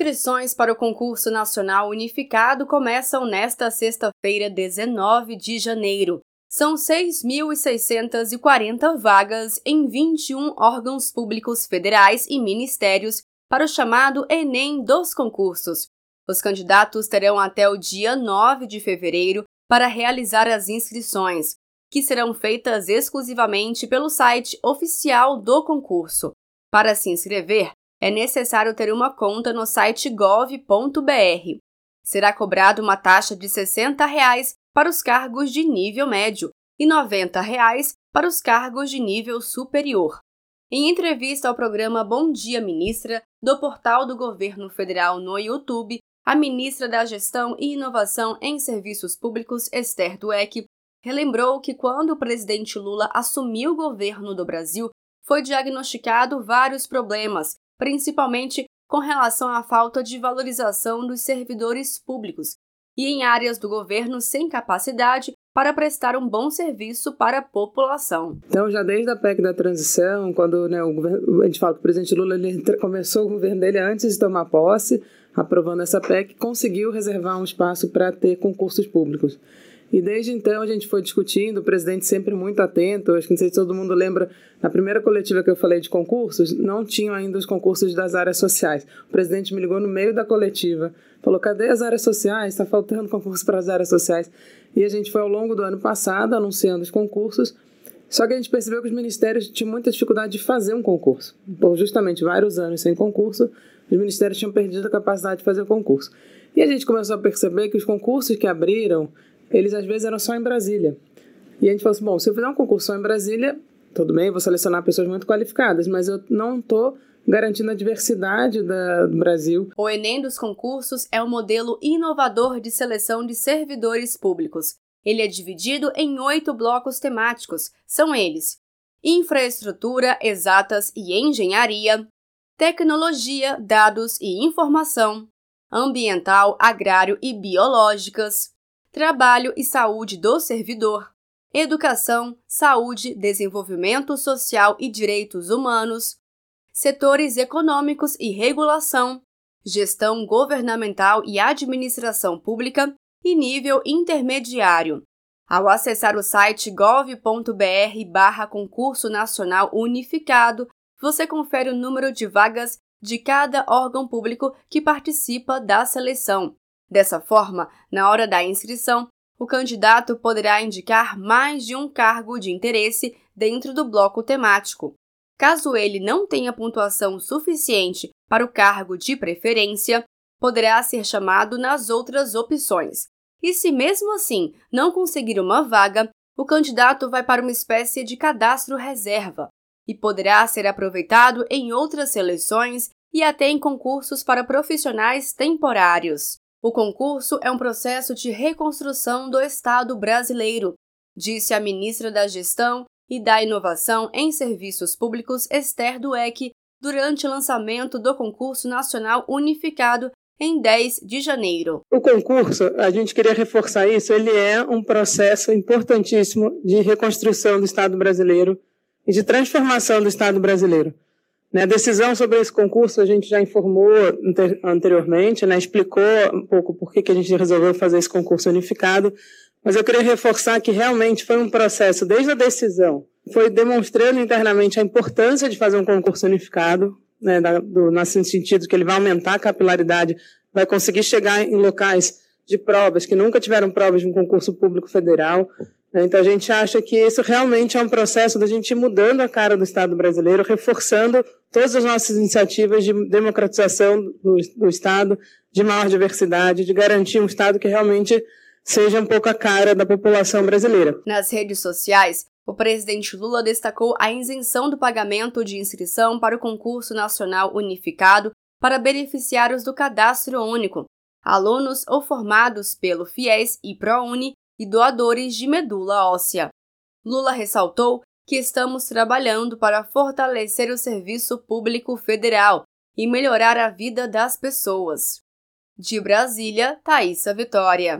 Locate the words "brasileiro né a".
220.38-221.66